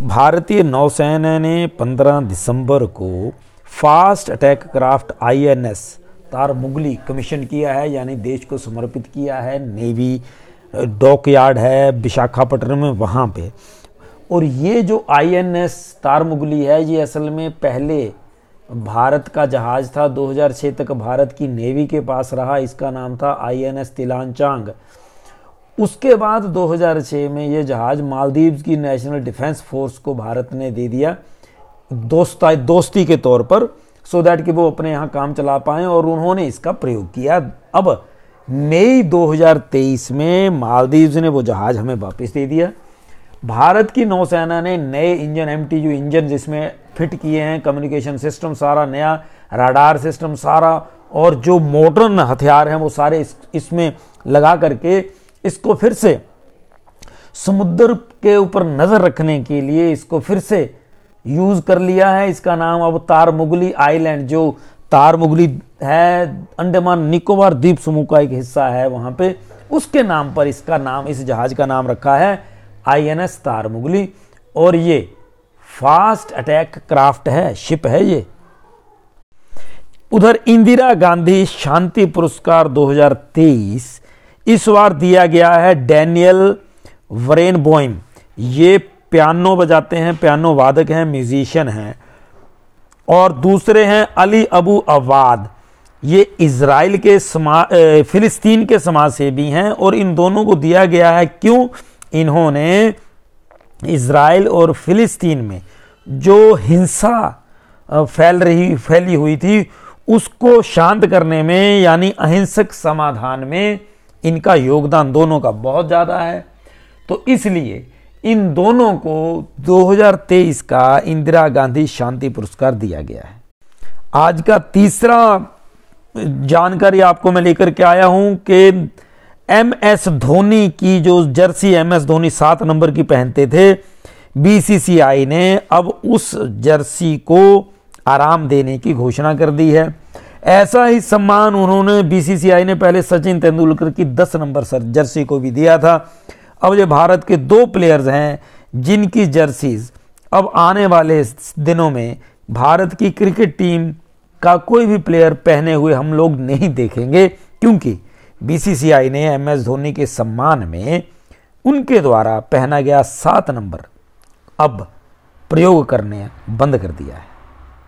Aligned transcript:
भारतीय 0.00 0.62
नौसेना 0.62 1.38
ने 1.38 1.66
15 1.66 2.20
दिसंबर 2.20 2.84
को 2.86 3.32
फास्ट 3.80 4.30
अटैक 4.30 4.62
क्राफ्ट 4.62 5.12
आईएनएस, 5.22 5.98
तार 6.32 6.52
मुगली 6.52 6.94
कमीशन 6.94 7.44
किया 7.44 7.74
है, 7.74 7.92
यानी 7.92 8.16
देश 8.16 8.44
को 8.44 8.58
समर्पित 8.58 9.06
किया 9.06 9.36
है। 9.36 9.74
नेवी 9.74 10.22
डॉकयार्ड 10.74 11.58
है 11.58 11.90
विशाखापट्टनम 11.90 12.78
में, 12.78 12.90
वहाँ 12.90 13.28
पे। 13.28 13.52
और 14.30 14.44
ये 14.44 14.82
जो 14.82 15.06
आईएनएस, 15.10 16.00
तार 16.02 16.24
मुगली 16.24 16.64
है, 16.64 16.84
ये 16.84 17.00
असल 17.00 17.30
में 17.30 17.50
पहले 17.50 18.12
भारत 18.72 19.28
का 19.28 19.46
जहाज़ 19.46 19.90
था। 19.96 20.08
2006 20.08 20.70
तक 20.70 20.92
भारत 20.92 21.34
की 21.38 21.48
नेवी 21.48 21.86
के 21.86 22.00
पास 22.00 22.34
रहा। 22.34 22.58
इसका 22.58 22.90
नाम 22.90 23.16
था 23.16 23.38
आईएनएस 23.40 23.94
तिलानचांग 23.94 24.68
उसके 25.78 26.14
बाद 26.14 26.44
2006 26.54 27.28
में 27.28 27.46
ये 27.48 27.62
जहाज़ 27.64 28.02
मालदीव्स 28.02 28.62
की 28.62 28.76
नेशनल 28.76 29.20
डिफेंस 29.20 29.60
फोर्स 29.62 29.98
को 29.98 30.14
भारत 30.14 30.50
ने 30.52 30.70
दे 30.70 30.86
दिया 30.88 31.16
दोस्ता 31.90 32.54
दोस्ती 32.54 33.04
के 33.04 33.16
तौर 33.16 33.42
पर 33.42 33.66
सो 34.06 34.22
दैट 34.22 34.44
कि 34.44 34.52
वो 34.52 34.70
अपने 34.70 34.90
यहाँ 34.90 35.08
काम 35.08 35.34
चला 35.34 35.58
पाए 35.58 35.84
और 35.84 36.06
उन्होंने 36.06 36.46
इसका 36.46 36.72
प्रयोग 36.72 37.12
किया। 37.12 37.36
अब 37.74 38.06
मई 38.48 39.02
2023 39.02 40.10
में 40.12 40.50
मालदीव्स 40.50 41.16
ने 41.16 41.28
वो 41.28 41.42
जहाज़ 41.42 41.78
हमें 41.78 41.94
वापस 41.94 42.32
दे 42.34 42.46
दिया। 42.46 42.70
भारत 43.44 43.90
की 43.90 44.04
नौसेना 44.04 44.60
ने 44.60 44.76
नए 44.76 45.12
इंजन 45.14 45.48
एम 45.48 45.64
टी 45.64 45.76
इंजन 45.96 46.28
जिसमें 46.28 46.72
फिट 46.96 47.14
किए 47.14 47.42
हैं 47.42 47.60
कम्युनिकेशन 47.60 48.16
सिस्टम 48.16 48.54
सारा 48.54 48.86
नया 48.86 49.14
राडार 49.52 49.98
सिस्टम 49.98 50.34
सारा 50.34 50.74
और 51.12 51.34
जो 51.34 51.58
मॉडर्न 51.58 52.20
हथियार 52.20 52.68
हैं 52.68 52.76
वो 52.76 52.88
सारे 52.88 53.20
इस, 53.20 53.36
इसमें 53.54 53.92
लगा 54.26 54.56
करके 54.56 55.00
इसको 55.46 55.74
फिर 55.74 55.92
से 55.92 56.20
समुद्र 57.36 57.94
के 58.22 58.36
ऊपर 58.36 58.64
नज़र 58.66 59.00
रखने 59.00 59.42
के 59.44 59.60
लिए 59.60 59.90
इसको 59.92 60.20
फिर 60.20 60.38
से 60.40 60.58
यूज़ 61.24 61.60
कर 61.62 61.78
लिया 61.78 62.10
है। 62.10 62.28
इसका 62.30 62.56
नाम 62.56 62.82
अब 62.82 62.98
तार 63.08 63.30
मुगली 63.30 63.72
आइलैंड, 63.72 64.26
जो 64.26 64.56
तार 64.92 65.16
मुगली 65.16 65.46
है, 65.82 66.46
अंडमान 66.58 67.02
निकोबार 67.06 67.54
द्वीप 67.54 67.78
समूह 67.78 68.04
का 68.04 68.20
एक 68.20 68.30
हिस्सा 68.30 68.68
है 68.68 68.86
वहाँ 68.88 69.12
पे। 69.18 69.34
उसके 69.70 70.02
नाम 70.02 70.32
पर 70.34 70.46
इसका 70.46 70.78
नाम, 70.78 71.06
इस 71.06 71.24
जहाज़ 71.24 71.54
का 71.54 71.66
नाम 71.66 71.88
रखा 71.88 72.16
है 72.16 72.42
आई 72.88 73.06
एन 73.06 73.20
एस 73.20 73.40
तार 73.44 73.68
मुगली। 73.68 74.08
और 74.56 74.76
ये 74.76 75.00
फास्ट 75.70 76.32
अटैक 76.34 76.78
क्राफ्ट 76.78 77.28
है, 77.28 77.54
शिप 77.54 77.86
है 77.86 78.04
ये। 78.04 78.26
उधर 80.12 80.38
इंदिरा 80.48 80.92
गांधी 80.94 81.44
शांति 81.46 82.04
पुरस्कार 82.06 82.68
2023 82.68 83.88
इस 84.46 84.68
बार 84.68 84.92
दिया 84.92 85.26
गया 85.26 85.52
है 85.52 85.74
डैनियल 85.86 86.56
वरेन 87.12 87.56
बोइम 87.56 87.98
ये 88.38 88.78
पियानो 89.10 89.54
बजाते 89.56 89.96
हैं, 89.96 90.16
पियानो 90.16 90.54
वादक 90.54 90.90
हैं, 90.90 91.04
म्यूजिशियन 91.04 91.68
हैं। 91.68 91.94
और 93.08 93.32
दूसरे 93.32 93.84
हैं 93.84 94.06
अली 94.18 94.44
अबू 94.44 94.76
अवाद। 94.88 95.48
ये 96.02 96.22
इसराइल 96.40 96.96
के 96.98 97.18
समा 97.18 97.62
फिलिस्तीन 98.02 98.64
के 98.66 98.78
समाज 98.78 99.12
सेवी 99.12 99.48
हैं 99.50 99.70
और 99.70 99.94
इन 99.94 100.14
दोनों 100.14 100.44
को 100.44 100.54
दिया 100.54 100.84
गया 100.84 101.10
है 101.10 101.26
क्यों? 101.26 101.66
इन्होंने 102.12 102.94
इसराइल 103.80 104.48
और 104.48 104.72
फिलिस्तीन 104.74 105.40
में 105.40 105.60
जो 106.06 106.54
हिंसा 106.54 107.42
फैल 107.88 108.40
रही, 108.40 108.74
फैली 108.76 109.14
हुई 109.14 109.36
थी, 109.36 109.66
उसको 110.08 110.60
शांत 110.62 111.06
करने 111.06 111.42
में, 111.42 111.80
यानी 111.80 112.10
अहिंसक 112.10 112.72
समाधान 112.72 113.40
में 113.40 113.80
इनका 114.26 114.54
योगदान 114.54 115.12
दोनों 115.12 115.40
का 115.40 115.50
बहुत 115.50 115.86
ज़्यादा 115.86 116.18
है। 116.18 116.44
तो 117.08 117.24
इसलिए 117.28 117.86
इन 118.24 118.52
दोनों 118.54 118.92
को 118.96 119.16
2023 119.60 120.60
का 120.62 120.98
इंदिरा 121.06 121.48
गांधी 121.48 121.86
शांति 121.86 122.28
पुरस्कार 122.28 122.74
दिया 122.74 123.00
गया 123.02 123.22
है। 123.22 123.34
आज 124.16 124.42
का 124.42 124.58
तीसरा 124.58 125.18
जानकारी 126.14 127.00
आपको 127.02 127.32
मैं 127.32 127.42
लेकर 127.42 127.70
के 127.70 127.82
आया 127.82 128.06
हूँ 128.06 128.34
कि 128.50 128.90
एम 129.48 129.72
एस 129.84 130.08
धोनी 130.08 130.68
की 130.70 130.98
जो 131.00 131.24
जर्सी 131.32 131.72
एम 131.74 131.92
एस 131.94 132.04
धोनी 132.04 132.30
सात 132.32 132.62
नंबर 132.62 132.90
की 132.90 133.02
पहनते 133.04 133.46
थे 133.46 133.72
बीसीसीआई 134.38 135.26
ने 135.26 135.60
अब 135.72 135.88
उस 136.04 136.30
जर्सी 136.60 137.16
को 137.26 137.42
आराम 138.08 138.48
देने 138.48 138.78
की 138.78 138.94
घोषणा 138.94 139.34
कर 139.34 139.50
दी 139.50 139.70
है। 139.70 139.88
ऐसा 140.46 140.84
ही 140.84 141.00
सम्मान 141.00 141.54
उन्होंने 141.54 142.02
बीसीसीआई 142.08 142.64
ने 142.64 142.74
पहले 142.74 143.02
सचिन 143.02 143.40
तेंदुलकर 143.40 143.90
की 143.90 144.04
10 144.14 144.36
नंबर 144.36 144.64
सर 144.64 144.82
जर्सी 144.92 145.24
को 145.24 145.38
भी 145.38 145.50
दिया 145.50 145.78
था। 145.78 145.94
अब 146.62 146.74
ये 146.74 146.86
भारत 146.86 147.24
के 147.24 147.36
दो 147.36 147.64
प्लेयर्स 147.66 148.06
हैं 148.06 148.40
जिनकी 148.74 149.26
जर्सीज 149.26 149.90
अब 150.32 150.50
आने 150.56 150.86
वाले 150.86 151.22
दिनों 151.58 151.90
में 151.90 152.16
भारत 152.48 152.94
की 152.94 153.10
क्रिकेट 153.10 153.56
टीम 153.58 153.92
का 154.42 154.56
कोई 154.56 154.86
भी 154.86 154.98
प्लेयर 154.98 155.34
पहने 155.34 155.74
हुए 155.74 155.92
हम 155.94 156.14
लोग 156.14 156.38
नहीं 156.40 156.74
देखेंगे, 156.74 157.28
क्योंकि 157.28 157.98
बीसीसीआई 158.40 159.10
ने 159.10 159.24
एम 159.26 159.48
एस 159.48 159.64
धोनी 159.64 159.92
के 159.92 160.06
सम्मान 160.06 160.66
में 160.68 161.02
उनके 161.64 162.00
द्वारा 162.00 162.40
पहना 162.40 162.80
गया 162.80 163.02
सात 163.02 163.50
नंबर 163.50 163.86
अब 164.58 164.86
प्रयोग 165.50 165.88
करने 165.88 166.28
बंद 166.50 166.78
कर 166.78 166.88
दिया 166.88 167.16
है। 167.16 167.34